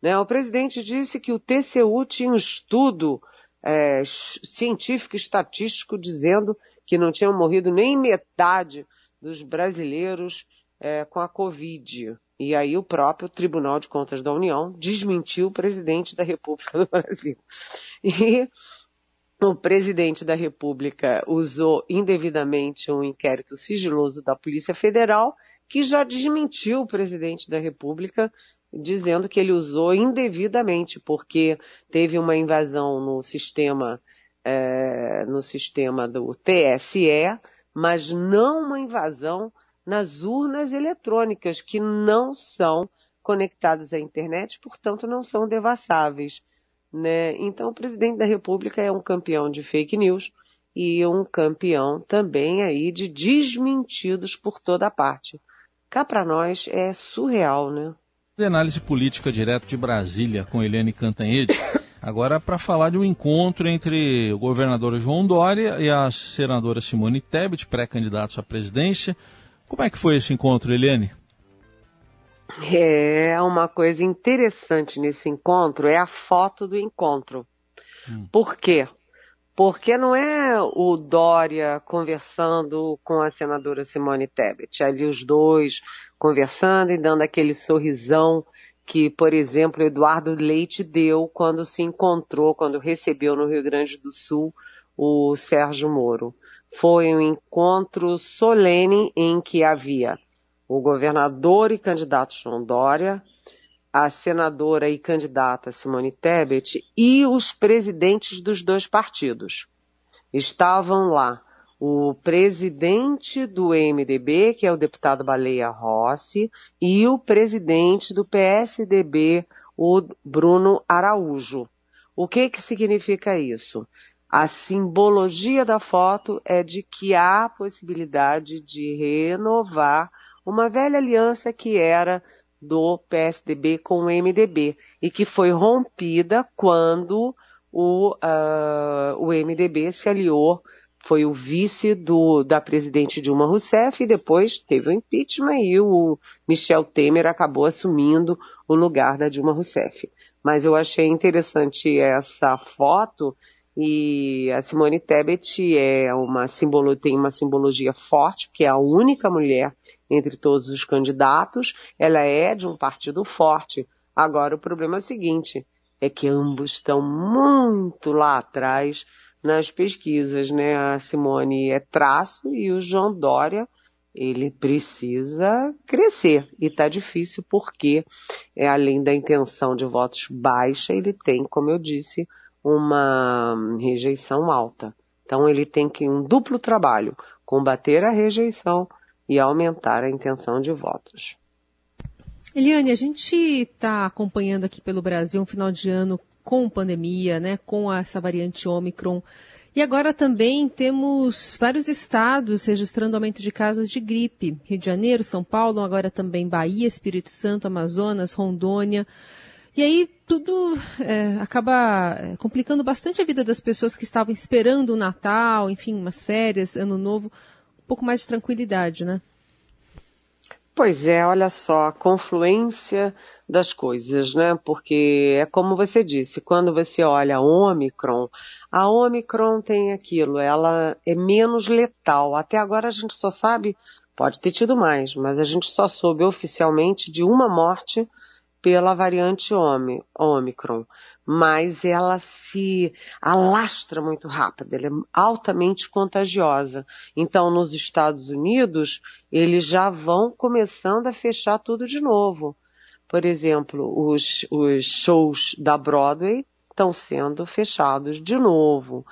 Né? 0.00 0.16
O 0.16 0.26
presidente 0.26 0.82
disse 0.82 1.18
que 1.18 1.32
o 1.32 1.38
TCU 1.38 2.04
tinha 2.06 2.30
um 2.30 2.36
estudo 2.36 3.20
é, 3.62 4.02
científico 4.04 5.16
estatístico 5.16 5.98
dizendo 5.98 6.56
que 6.86 6.96
não 6.96 7.10
tinham 7.10 7.36
morrido 7.36 7.72
nem 7.72 7.98
metade 7.98 8.86
dos 9.20 9.42
brasileiros 9.42 10.46
é, 10.80 11.04
com 11.04 11.18
a 11.18 11.28
Covid. 11.28 12.16
E 12.38 12.54
aí 12.54 12.76
o 12.76 12.84
próprio 12.84 13.28
Tribunal 13.28 13.80
de 13.80 13.88
Contas 13.88 14.22
da 14.22 14.32
União 14.32 14.72
desmentiu 14.72 15.48
o 15.48 15.52
presidente 15.52 16.14
da 16.14 16.22
República 16.22 16.78
do 16.78 16.86
Brasil. 16.86 17.36
E 18.04 18.48
o 19.40 19.54
presidente 19.54 20.24
da 20.24 20.34
República 20.34 21.22
usou 21.26 21.84
indevidamente 21.88 22.90
um 22.90 23.04
inquérito 23.04 23.56
sigiloso 23.56 24.20
da 24.20 24.34
Polícia 24.34 24.74
Federal, 24.74 25.36
que 25.68 25.84
já 25.84 26.02
desmentiu 26.02 26.80
o 26.80 26.86
presidente 26.86 27.48
da 27.48 27.58
República, 27.58 28.32
dizendo 28.72 29.28
que 29.28 29.38
ele 29.38 29.52
usou 29.52 29.94
indevidamente, 29.94 30.98
porque 30.98 31.56
teve 31.90 32.18
uma 32.18 32.36
invasão 32.36 33.00
no 33.00 33.22
sistema, 33.22 34.00
é, 34.44 35.24
no 35.26 35.40
sistema 35.40 36.08
do 36.08 36.34
TSE, 36.34 37.38
mas 37.72 38.10
não 38.10 38.66
uma 38.66 38.80
invasão 38.80 39.52
nas 39.86 40.22
urnas 40.24 40.72
eletrônicas, 40.72 41.60
que 41.60 41.78
não 41.78 42.34
são 42.34 42.88
conectadas 43.22 43.92
à 43.92 43.98
internet, 43.98 44.58
portanto 44.60 45.06
não 45.06 45.22
são 45.22 45.46
devassáveis. 45.46 46.42
Né? 46.92 47.36
Então, 47.36 47.68
o 47.68 47.74
presidente 47.74 48.18
da 48.18 48.24
República 48.24 48.80
é 48.80 48.90
um 48.90 49.00
campeão 49.00 49.50
de 49.50 49.62
fake 49.62 49.96
news 49.96 50.32
e 50.74 51.04
um 51.06 51.24
campeão 51.24 52.00
também 52.00 52.62
aí 52.62 52.92
de 52.92 53.08
desmentidos 53.08 54.36
por 54.36 54.60
toda 54.60 54.90
parte. 54.90 55.40
Cá 55.90 56.04
para 56.04 56.24
nós 56.24 56.68
é 56.70 56.92
surreal, 56.92 57.70
né? 57.70 57.94
Análise 58.38 58.78
política 58.78 59.32
direto 59.32 59.66
de 59.66 59.76
Brasília 59.76 60.44
com 60.44 60.62
Helene 60.62 60.92
Cantanhede. 60.92 61.58
Agora 62.00 62.38
para 62.38 62.56
falar 62.56 62.90
de 62.90 62.98
um 62.98 63.04
encontro 63.04 63.66
entre 63.68 64.32
o 64.32 64.38
governador 64.38 64.96
João 65.00 65.26
Dória 65.26 65.80
e 65.80 65.90
a 65.90 66.08
senadora 66.12 66.80
Simone 66.80 67.20
Tebet, 67.20 67.66
pré-candidatos 67.66 68.38
à 68.38 68.42
presidência. 68.42 69.16
Como 69.66 69.82
é 69.82 69.90
que 69.90 69.98
foi 69.98 70.16
esse 70.16 70.32
encontro, 70.32 70.72
Helene? 70.72 71.10
É 72.72 73.40
uma 73.40 73.68
coisa 73.68 74.02
interessante 74.02 74.98
nesse 74.98 75.28
encontro 75.28 75.86
é 75.86 75.96
a 75.96 76.06
foto 76.06 76.66
do 76.66 76.76
encontro. 76.76 77.46
Hum. 78.08 78.26
Por 78.32 78.56
quê? 78.56 78.88
Porque 79.54 79.98
não 79.98 80.14
é 80.14 80.60
o 80.60 80.96
Dória 80.96 81.80
conversando 81.84 82.98
com 83.02 83.20
a 83.20 83.30
senadora 83.30 83.82
Simone 83.82 84.26
Tebet, 84.26 84.82
ali 84.82 85.04
os 85.04 85.24
dois 85.24 85.80
conversando 86.18 86.92
e 86.92 86.98
dando 86.98 87.22
aquele 87.22 87.54
sorrisão 87.54 88.44
que, 88.86 89.10
por 89.10 89.34
exemplo, 89.34 89.82
Eduardo 89.82 90.34
Leite 90.34 90.82
deu 90.82 91.28
quando 91.28 91.64
se 91.64 91.82
encontrou, 91.82 92.54
quando 92.54 92.78
recebeu 92.78 93.36
no 93.36 93.46
Rio 93.46 93.62
Grande 93.62 93.98
do 93.98 94.10
Sul 94.10 94.54
o 94.96 95.36
Sérgio 95.36 95.88
Moro. 95.90 96.34
Foi 96.74 97.14
um 97.14 97.20
encontro 97.20 98.16
solene 98.16 99.12
em 99.16 99.40
que 99.40 99.62
havia 99.62 100.18
o 100.68 100.80
governador 100.82 101.72
e 101.72 101.78
candidato 101.78 102.34
João 102.34 102.62
Dória, 102.62 103.22
a 103.90 104.10
senadora 104.10 104.90
e 104.90 104.98
candidata 104.98 105.72
Simone 105.72 106.12
Tebet 106.12 106.84
e 106.94 107.26
os 107.26 107.52
presidentes 107.52 108.42
dos 108.42 108.62
dois 108.62 108.86
partidos. 108.86 109.66
Estavam 110.30 111.08
lá 111.08 111.40
o 111.80 112.12
presidente 112.12 113.46
do 113.46 113.68
MDB, 113.68 114.52
que 114.52 114.66
é 114.66 114.72
o 114.72 114.76
deputado 114.76 115.24
Baleia 115.24 115.70
Rossi, 115.70 116.50
e 116.80 117.06
o 117.06 117.18
presidente 117.18 118.12
do 118.12 118.24
PSDB, 118.24 119.46
o 119.76 120.02
Bruno 120.24 120.82
Araújo. 120.88 121.68
O 122.14 122.26
que 122.28 122.50
que 122.50 122.60
significa 122.60 123.38
isso? 123.38 123.86
A 124.28 124.46
simbologia 124.46 125.64
da 125.64 125.78
foto 125.78 126.42
é 126.44 126.62
de 126.62 126.82
que 126.82 127.14
há 127.14 127.48
possibilidade 127.48 128.60
de 128.60 128.94
renovar 128.96 130.10
uma 130.48 130.70
velha 130.70 130.96
aliança 130.96 131.52
que 131.52 131.76
era 131.76 132.22
do 132.60 132.98
PSDB 133.08 133.76
com 133.76 134.00
o 134.00 134.06
MDB 134.06 134.76
e 135.00 135.10
que 135.10 135.26
foi 135.26 135.50
rompida 135.50 136.48
quando 136.56 137.34
o, 137.70 138.14
uh, 138.14 139.14
o 139.18 139.26
MDB 139.26 139.92
se 139.92 140.08
aliou, 140.08 140.62
foi 141.04 141.26
o 141.26 141.32
vice 141.32 141.94
do, 141.94 142.42
da 142.42 142.60
presidente 142.60 143.20
Dilma 143.20 143.46
Rousseff 143.46 144.02
e 144.02 144.06
depois 144.06 144.58
teve 144.58 144.88
o 144.88 144.92
impeachment 144.92 145.60
e 145.60 145.78
o 145.78 146.18
Michel 146.48 146.82
Temer 146.82 147.26
acabou 147.26 147.66
assumindo 147.66 148.38
o 148.66 148.74
lugar 148.74 149.18
da 149.18 149.28
Dilma 149.28 149.52
Rousseff. 149.52 150.10
Mas 150.42 150.64
eu 150.64 150.74
achei 150.74 151.06
interessante 151.06 151.98
essa 151.98 152.56
foto 152.56 153.36
e 153.76 154.50
a 154.50 154.60
Simone 154.60 154.98
Tebet 154.98 155.76
é 155.78 156.12
uma 156.12 156.48
simbolo, 156.48 156.96
tem 156.96 157.16
uma 157.16 157.30
simbologia 157.30 157.92
forte, 157.92 158.48
porque 158.48 158.64
é 158.64 158.68
a 158.68 158.76
única 158.76 159.30
mulher 159.30 159.72
entre 160.10 160.36
todos 160.36 160.68
os 160.68 160.84
candidatos, 160.84 161.74
ela 161.98 162.20
é 162.20 162.54
de 162.54 162.66
um 162.66 162.76
partido 162.76 163.24
forte. 163.24 163.86
Agora 164.14 164.54
o 164.54 164.58
problema 164.58 164.96
é 164.96 164.98
o 164.98 165.02
seguinte, 165.02 165.66
é 166.00 166.08
que 166.08 166.28
ambos 166.28 166.72
estão 166.72 167.02
muito 167.02 168.12
lá 168.12 168.38
atrás 168.38 169.04
nas 169.42 169.70
pesquisas, 169.70 170.50
né? 170.50 170.76
A 170.76 170.98
Simone 170.98 171.70
é 171.70 171.80
traço 171.80 172.52
e 172.54 172.72
o 172.72 172.80
João 172.80 173.14
Dória 173.14 173.68
ele 174.14 174.50
precisa 174.50 175.72
crescer 175.86 176.48
e 176.58 176.66
está 176.66 176.88
difícil 176.88 177.44
porque, 177.48 178.04
é, 178.56 178.66
além 178.66 179.02
da 179.02 179.14
intenção 179.14 179.76
de 179.76 179.84
votos 179.84 180.26
baixa, 180.28 180.92
ele 180.92 181.12
tem, 181.12 181.44
como 181.44 181.70
eu 181.70 181.78
disse, 181.78 182.26
uma 182.62 183.54
rejeição 183.80 184.50
alta. 184.50 184.94
Então 185.24 185.48
ele 185.48 185.64
tem 185.64 185.88
que 185.88 186.08
um 186.08 186.22
duplo 186.22 186.58
trabalho, 186.58 187.16
combater 187.44 188.02
a 188.02 188.10
rejeição 188.10 188.88
e 189.28 189.38
aumentar 189.38 190.02
a 190.02 190.10
intenção 190.10 190.60
de 190.60 190.72
votos. 190.72 191.36
Eliane, 192.54 192.90
a 192.90 192.94
gente 192.94 193.36
está 193.36 194.06
acompanhando 194.06 194.64
aqui 194.64 194.80
pelo 194.80 195.02
Brasil 195.02 195.40
um 195.40 195.46
final 195.46 195.70
de 195.70 195.90
ano 195.90 196.18
com 196.42 196.68
pandemia, 196.68 197.38
né, 197.38 197.58
com 197.66 197.92
essa 197.92 198.20
variante 198.20 198.68
Omicron. 198.68 199.22
E 199.76 199.82
agora 199.82 200.14
também 200.14 200.68
temos 200.68 201.56
vários 201.60 201.86
estados 201.86 202.64
registrando 202.64 203.14
aumento 203.14 203.42
de 203.42 203.52
casos 203.52 203.88
de 203.88 204.00
gripe. 204.00 204.56
Rio 204.64 204.78
de 204.78 204.86
Janeiro, 204.86 205.22
São 205.22 205.44
Paulo, 205.44 205.80
agora 205.80 206.10
também 206.10 206.48
Bahia, 206.48 206.88
Espírito 206.88 207.30
Santo, 207.30 207.66
Amazonas, 207.66 208.32
Rondônia. 208.32 209.06
E 209.76 209.82
aí 209.82 210.10
tudo 210.26 210.76
é, 210.98 211.36
acaba 211.40 212.16
é, 212.18 212.36
complicando 212.38 212.82
bastante 212.82 213.22
a 213.22 213.24
vida 213.24 213.44
das 213.44 213.60
pessoas 213.60 213.94
que 213.94 214.02
estavam 214.02 214.32
esperando 214.32 214.94
o 214.94 214.96
Natal, 214.96 215.70
enfim, 215.70 215.94
umas 215.94 216.24
férias, 216.24 216.74
Ano 216.74 216.98
Novo, 216.98 217.30
pouco 217.88 218.04
mais 218.04 218.20
de 218.20 218.28
tranquilidade, 218.28 219.04
né? 219.04 219.20
Pois 220.74 221.08
é, 221.08 221.26
olha 221.26 221.50
só, 221.50 221.88
a 221.88 221.92
confluência 221.92 223.12
das 223.48 223.72
coisas, 223.72 224.32
né? 224.34 224.54
Porque 224.64 225.36
é 225.36 225.44
como 225.44 225.74
você 225.74 226.04
disse, 226.04 226.40
quando 226.40 226.72
você 226.72 227.02
olha 227.02 227.38
a 227.38 227.40
Omicron, 227.40 228.28
a 228.70 228.88
Omicron 228.88 229.60
tem 229.60 229.92
aquilo, 229.92 230.38
ela 230.38 230.96
é 231.04 231.16
menos 231.16 231.66
letal. 231.66 232.36
Até 232.36 232.58
agora 232.58 232.86
a 232.86 232.92
gente 232.92 233.14
só 233.14 233.28
sabe, 233.28 233.76
pode 234.14 234.40
ter 234.40 234.52
tido 234.52 234.76
mais, 234.76 235.16
mas 235.16 235.40
a 235.40 235.44
gente 235.44 235.68
só 235.68 235.88
soube 235.88 236.22
oficialmente 236.22 237.10
de 237.10 237.24
uma 237.24 237.48
morte 237.48 238.08
pela 238.62 238.94
variante 238.94 239.52
Omicron 240.16 240.84
mas 241.30 241.84
ela 241.84 242.18
se 242.18 242.90
alastra 243.20 244.00
muito 244.00 244.26
rápido, 244.26 244.72
ela 244.72 244.86
é 244.86 244.90
altamente 245.12 245.86
contagiosa. 245.90 246.86
Então, 247.14 247.50
nos 247.50 247.74
Estados 247.74 248.30
Unidos, 248.30 249.02
eles 249.30 249.66
já 249.66 249.90
vão 249.90 250.32
começando 250.34 251.06
a 251.06 251.12
fechar 251.12 251.58
tudo 251.58 251.84
de 251.84 252.00
novo. 252.00 252.56
Por 253.06 253.26
exemplo, 253.26 254.08
os, 254.10 254.46
os 254.50 254.86
shows 254.86 255.54
da 255.58 255.76
Broadway 255.76 256.46
estão 256.70 256.94
sendo 256.94 257.44
fechados 257.44 258.22
de 258.22 258.38
novo. 258.38 259.04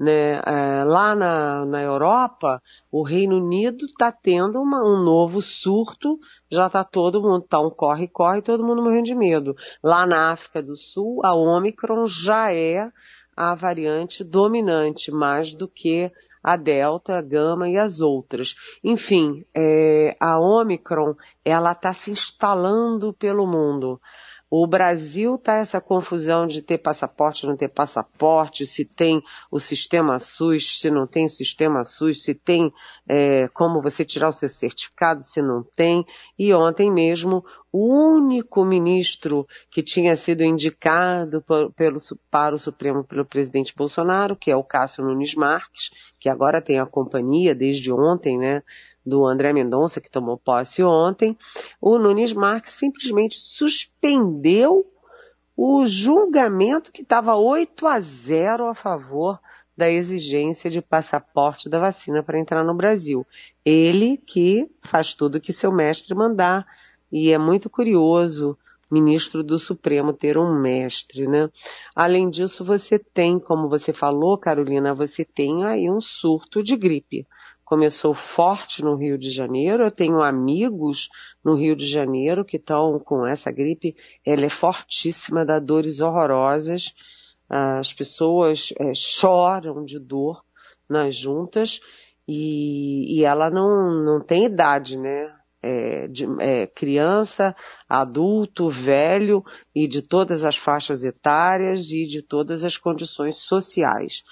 Né? 0.00 0.40
É, 0.46 0.82
lá 0.84 1.14
na, 1.14 1.66
na 1.66 1.82
Europa, 1.82 2.62
o 2.90 3.02
Reino 3.02 3.36
Unido 3.36 3.84
está 3.84 4.10
tendo 4.10 4.58
uma, 4.58 4.82
um 4.82 5.04
novo 5.04 5.42
surto, 5.42 6.18
já 6.50 6.68
está 6.68 6.82
todo 6.82 7.20
mundo, 7.20 7.44
está 7.44 7.60
um 7.60 7.68
corre-corre, 7.68 8.40
todo 8.40 8.64
mundo 8.64 8.82
morrendo 8.82 9.04
de 9.04 9.14
medo. 9.14 9.54
Lá 9.82 10.06
na 10.06 10.30
África 10.30 10.62
do 10.62 10.74
Sul, 10.74 11.20
a 11.22 11.34
Omicron 11.34 12.06
já 12.06 12.50
é 12.50 12.90
a 13.36 13.54
variante 13.54 14.24
dominante, 14.24 15.10
mais 15.10 15.52
do 15.52 15.68
que 15.68 16.10
a 16.42 16.56
Delta, 16.56 17.18
a 17.18 17.22
Gama 17.22 17.68
e 17.68 17.76
as 17.76 18.00
outras. 18.00 18.54
Enfim, 18.82 19.44
é, 19.54 20.16
a 20.18 20.40
Omicron, 20.40 21.14
ela 21.44 21.72
está 21.72 21.92
se 21.92 22.10
instalando 22.10 23.12
pelo 23.12 23.46
mundo. 23.46 24.00
O 24.50 24.66
Brasil 24.66 25.36
está 25.36 25.58
essa 25.58 25.80
confusão 25.80 26.44
de 26.44 26.60
ter 26.60 26.78
passaporte, 26.78 27.46
não 27.46 27.56
ter 27.56 27.68
passaporte, 27.68 28.66
se 28.66 28.84
tem 28.84 29.22
o 29.48 29.60
sistema 29.60 30.18
SUS, 30.18 30.80
se 30.80 30.90
não 30.90 31.06
tem 31.06 31.26
o 31.26 31.30
sistema 31.30 31.84
SUS, 31.84 32.24
se 32.24 32.34
tem 32.34 32.72
é, 33.08 33.46
como 33.54 33.80
você 33.80 34.04
tirar 34.04 34.28
o 34.28 34.32
seu 34.32 34.48
certificado, 34.48 35.22
se 35.22 35.40
não 35.40 35.62
tem. 35.62 36.04
E 36.36 36.52
ontem 36.52 36.90
mesmo, 36.90 37.44
o 37.72 37.94
único 37.94 38.64
ministro 38.64 39.46
que 39.70 39.82
tinha 39.82 40.16
sido 40.16 40.42
indicado 40.42 41.40
por, 41.42 41.72
pelo, 41.72 42.00
para 42.28 42.54
o 42.54 42.58
Supremo 42.58 43.04
pelo 43.04 43.24
presidente 43.24 43.72
Bolsonaro, 43.76 44.34
que 44.34 44.50
é 44.50 44.56
o 44.56 44.64
Cássio 44.64 45.04
Nunes 45.04 45.36
Marques, 45.36 45.90
que 46.18 46.28
agora 46.28 46.60
tem 46.60 46.80
a 46.80 46.86
companhia 46.86 47.54
desde 47.54 47.92
ontem, 47.92 48.36
né? 48.36 48.64
Do 49.04 49.24
André 49.24 49.52
Mendonça, 49.52 50.00
que 50.00 50.10
tomou 50.10 50.36
posse 50.36 50.82
ontem, 50.82 51.36
o 51.80 51.98
Nunes 51.98 52.32
Marques 52.32 52.74
simplesmente 52.74 53.38
suspendeu 53.38 54.86
o 55.56 55.86
julgamento 55.86 56.92
que 56.92 57.02
estava 57.02 57.36
8 57.36 57.86
a 57.86 58.00
0 58.00 58.66
a 58.66 58.74
favor 58.74 59.38
da 59.76 59.90
exigência 59.90 60.70
de 60.70 60.82
passaporte 60.82 61.68
da 61.68 61.78
vacina 61.78 62.22
para 62.22 62.38
entrar 62.38 62.64
no 62.64 62.74
Brasil. 62.74 63.26
Ele 63.64 64.16
que 64.16 64.70
faz 64.82 65.14
tudo 65.14 65.40
que 65.40 65.52
seu 65.52 65.72
mestre 65.72 66.14
mandar, 66.14 66.66
e 67.10 67.32
é 67.32 67.38
muito 67.38 67.68
curioso 67.68 68.56
ministro 68.90 69.42
do 69.42 69.58
Supremo 69.58 70.12
ter 70.12 70.36
um 70.36 70.58
mestre, 70.58 71.26
né? 71.26 71.48
Além 71.94 72.28
disso, 72.28 72.64
você 72.64 72.98
tem, 72.98 73.38
como 73.38 73.68
você 73.68 73.92
falou, 73.92 74.36
Carolina, 74.36 74.92
você 74.92 75.24
tem 75.24 75.64
aí 75.64 75.88
um 75.88 76.00
surto 76.00 76.62
de 76.62 76.76
gripe 76.76 77.26
começou 77.70 78.12
forte 78.12 78.82
no 78.82 78.96
Rio 78.96 79.16
de 79.16 79.30
Janeiro. 79.30 79.84
Eu 79.84 79.92
tenho 79.92 80.20
amigos 80.20 81.08
no 81.44 81.54
Rio 81.54 81.76
de 81.76 81.86
Janeiro 81.86 82.44
que 82.44 82.56
estão 82.56 82.98
com 82.98 83.24
essa 83.24 83.52
gripe. 83.52 83.94
Ela 84.26 84.46
é 84.46 84.48
fortíssima, 84.48 85.44
dá 85.44 85.60
dores 85.60 86.00
horrorosas. 86.00 86.92
As 87.48 87.94
pessoas 87.94 88.74
é, 88.76 88.92
choram 88.92 89.84
de 89.84 90.00
dor 90.00 90.42
nas 90.88 91.14
juntas 91.14 91.78
e, 92.26 93.20
e 93.20 93.24
ela 93.24 93.48
não, 93.48 94.02
não 94.02 94.20
tem 94.20 94.46
idade, 94.46 94.98
né? 94.98 95.32
É, 95.62 96.08
de, 96.08 96.26
é, 96.40 96.66
criança, 96.66 97.54
adulto, 97.88 98.68
velho 98.68 99.44
e 99.74 99.86
de 99.86 100.02
todas 100.02 100.42
as 100.42 100.56
faixas 100.56 101.04
etárias 101.04 101.90
e 101.92 102.02
de 102.04 102.22
todas 102.22 102.64
as 102.64 102.78
condições 102.78 103.36
sociais 103.36 104.24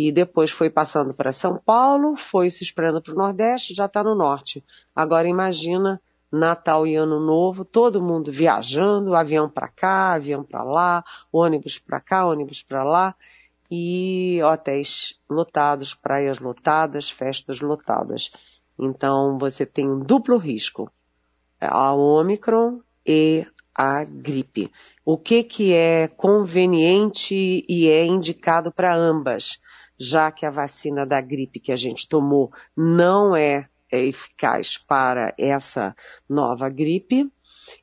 e 0.00 0.12
depois 0.12 0.52
foi 0.52 0.70
passando 0.70 1.12
para 1.12 1.32
São 1.32 1.58
Paulo, 1.58 2.14
foi 2.14 2.50
se 2.50 2.62
esperando 2.62 3.02
para 3.02 3.12
o 3.12 3.16
Nordeste, 3.16 3.74
já 3.74 3.86
está 3.86 4.00
no 4.00 4.14
Norte. 4.14 4.64
Agora 4.94 5.26
imagina 5.26 6.00
Natal 6.30 6.86
e 6.86 6.94
Ano 6.94 7.18
Novo, 7.18 7.64
todo 7.64 8.00
mundo 8.00 8.30
viajando, 8.30 9.16
avião 9.16 9.50
para 9.50 9.66
cá, 9.66 10.12
avião 10.12 10.44
para 10.44 10.62
lá, 10.62 11.04
ônibus 11.32 11.80
para 11.80 11.98
cá, 11.98 12.28
ônibus 12.28 12.62
para 12.62 12.84
lá, 12.84 13.12
e 13.68 14.38
hotéis 14.44 15.18
lotados, 15.28 15.96
praias 15.96 16.38
lotadas, 16.38 17.10
festas 17.10 17.60
lotadas. 17.60 18.30
Então 18.78 19.36
você 19.36 19.66
tem 19.66 19.90
um 19.90 19.98
duplo 19.98 20.36
risco, 20.36 20.88
a 21.60 21.92
Omicron 21.92 22.78
e 23.04 23.44
a 23.74 24.04
gripe. 24.04 24.70
O 25.04 25.18
que 25.18 25.42
que 25.42 25.72
é 25.72 26.06
conveniente 26.06 27.64
e 27.68 27.88
é 27.88 28.06
indicado 28.06 28.70
para 28.70 28.94
ambas? 28.94 29.58
Já 29.98 30.30
que 30.30 30.46
a 30.46 30.50
vacina 30.50 31.04
da 31.04 31.20
gripe 31.20 31.58
que 31.58 31.72
a 31.72 31.76
gente 31.76 32.08
tomou 32.08 32.52
não 32.76 33.34
é, 33.34 33.68
é 33.90 34.04
eficaz 34.04 34.78
para 34.78 35.34
essa 35.38 35.94
nova 36.28 36.68
gripe 36.68 37.30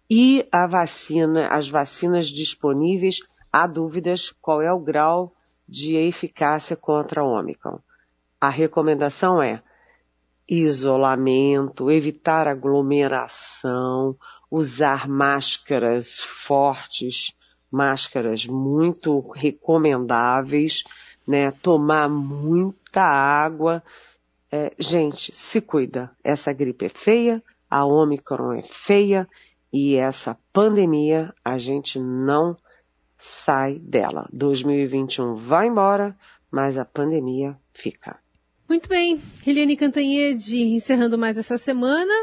e 0.09 0.47
a 0.51 0.65
vacina, 0.65 1.47
as 1.47 1.67
vacinas 1.67 2.27
disponíveis, 2.27 3.19
há 3.51 3.67
dúvidas 3.67 4.33
qual 4.41 4.61
é 4.61 4.71
o 4.71 4.79
grau 4.79 5.33
de 5.67 5.95
eficácia 5.95 6.75
contra 6.75 7.21
a 7.21 7.25
Omicron. 7.25 7.79
A 8.39 8.49
recomendação 8.49 9.41
é 9.41 9.61
isolamento, 10.47 11.89
evitar 11.89 12.47
aglomeração, 12.47 14.15
usar 14.49 15.07
máscaras 15.07 16.19
fortes, 16.19 17.35
máscaras 17.71 18.45
muito 18.45 19.31
recomendáveis, 19.31 20.83
né? 21.27 21.51
Tomar 21.51 22.09
muita 22.09 23.01
água. 23.01 23.83
É, 24.51 24.73
gente, 24.79 25.35
se 25.35 25.61
cuida. 25.61 26.11
Essa 26.23 26.53
gripe 26.53 26.85
é 26.85 26.89
feia, 26.89 27.43
a 27.69 27.85
Omicron 27.85 28.53
é 28.53 28.61
feia 28.61 29.27
e 29.71 29.95
essa 29.95 30.37
pandemia 30.53 31.33
a 31.43 31.57
gente 31.57 31.99
não 31.99 32.55
sai 33.19 33.79
dela. 33.79 34.29
2021 34.31 35.35
vai 35.35 35.67
embora, 35.67 36.15
mas 36.51 36.77
a 36.77 36.85
pandemia 36.85 37.57
fica. 37.73 38.17
Muito 38.67 38.87
bem, 38.89 39.21
Eliane 39.45 39.75
Cantanhede 39.75 40.57
encerrando 40.57 41.17
mais 41.17 41.37
essa 41.37 41.57
semana. 41.57 42.13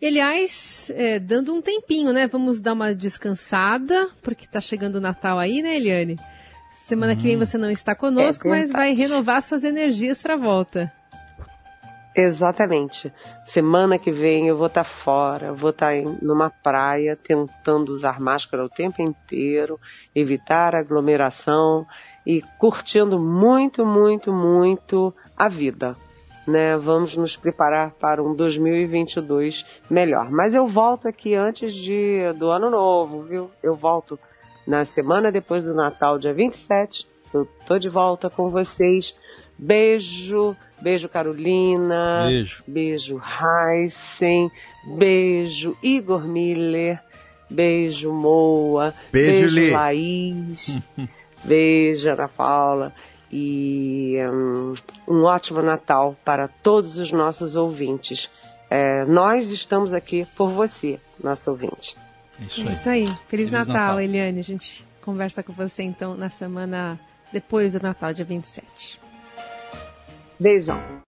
E, 0.00 0.06
aliás, 0.06 0.90
é, 0.94 1.20
dando 1.20 1.54
um 1.54 1.60
tempinho, 1.60 2.12
né? 2.12 2.26
Vamos 2.26 2.60
dar 2.60 2.72
uma 2.72 2.94
descansada, 2.94 4.08
porque 4.22 4.46
tá 4.46 4.60
chegando 4.60 4.94
o 4.94 5.00
Natal 5.00 5.38
aí, 5.38 5.60
né, 5.60 5.76
Eliane? 5.76 6.16
Semana 6.90 7.14
que 7.14 7.22
vem 7.22 7.36
uhum. 7.36 7.46
você 7.46 7.56
não 7.56 7.70
está 7.70 7.94
conosco, 7.94 8.48
é 8.48 8.50
mas 8.50 8.72
vai 8.72 8.92
renovar 8.94 9.40
suas 9.42 9.62
energias 9.62 10.20
para 10.20 10.34
a 10.34 10.36
volta. 10.36 10.92
Exatamente. 12.16 13.12
Semana 13.44 13.96
que 13.96 14.10
vem 14.10 14.48
eu 14.48 14.56
vou 14.56 14.66
estar 14.66 14.82
tá 14.82 14.90
fora, 14.90 15.52
vou 15.52 15.70
estar 15.70 15.94
tá 15.94 16.10
numa 16.20 16.50
praia 16.50 17.14
tentando 17.14 17.92
usar 17.92 18.18
máscara 18.18 18.64
o 18.64 18.68
tempo 18.68 19.00
inteiro, 19.00 19.78
evitar 20.12 20.74
aglomeração 20.74 21.86
e 22.26 22.42
curtindo 22.58 23.20
muito, 23.20 23.86
muito, 23.86 24.32
muito 24.32 25.14
a 25.36 25.48
vida. 25.48 25.96
né? 26.44 26.76
Vamos 26.76 27.16
nos 27.16 27.36
preparar 27.36 27.92
para 27.92 28.20
um 28.20 28.34
2022 28.34 29.64
melhor. 29.88 30.28
Mas 30.28 30.56
eu 30.56 30.66
volto 30.66 31.06
aqui 31.06 31.36
antes 31.36 31.72
de, 31.72 32.32
do 32.32 32.50
ano 32.50 32.68
novo, 32.68 33.22
viu? 33.22 33.48
Eu 33.62 33.76
volto 33.76 34.18
na 34.66 34.84
semana 34.84 35.32
depois 35.32 35.64
do 35.64 35.74
Natal, 35.74 36.18
dia 36.18 36.32
27. 36.32 37.06
Eu 37.32 37.46
tô 37.66 37.78
de 37.78 37.88
volta 37.88 38.28
com 38.28 38.50
vocês. 38.50 39.16
Beijo, 39.58 40.56
beijo 40.80 41.08
Carolina. 41.08 42.26
Beijo. 42.26 42.64
Beijo 42.66 43.20
Heisen. 43.20 44.50
Beijo 44.96 45.76
Igor 45.82 46.26
Miller. 46.26 47.00
Beijo 47.48 48.12
Moa. 48.12 48.94
Beijo, 49.12 49.54
beijo 49.54 49.72
Laís. 49.74 50.76
beijo 51.44 52.08
Ana 52.08 52.28
Paula 52.28 52.92
e 53.32 54.16
um, 54.28 54.74
um, 55.06 55.22
ótimo 55.22 55.62
Natal 55.62 56.16
para 56.24 56.48
todos 56.48 56.98
os 56.98 57.12
nossos 57.12 57.54
ouvintes. 57.54 58.30
É, 58.68 59.04
nós 59.04 59.50
estamos 59.50 59.94
aqui 59.94 60.26
por 60.36 60.50
você, 60.50 60.98
nosso 61.22 61.50
ouvinte. 61.50 61.96
Isso 62.40 62.60
aí. 62.60 62.68
É 62.68 62.72
isso 62.72 62.90
aí. 62.90 63.04
Feliz, 63.04 63.20
Feliz 63.28 63.50
Natal, 63.50 63.74
Natal, 63.74 64.00
Eliane. 64.00 64.38
A 64.38 64.44
gente 64.44 64.86
conversa 65.02 65.42
com 65.42 65.52
você 65.52 65.82
então 65.82 66.16
na 66.16 66.30
semana 66.30 66.98
depois 67.32 67.72
do 67.72 67.80
Natal, 67.80 68.12
dia 68.12 68.24
27. 68.24 69.00
Beijão. 70.38 70.80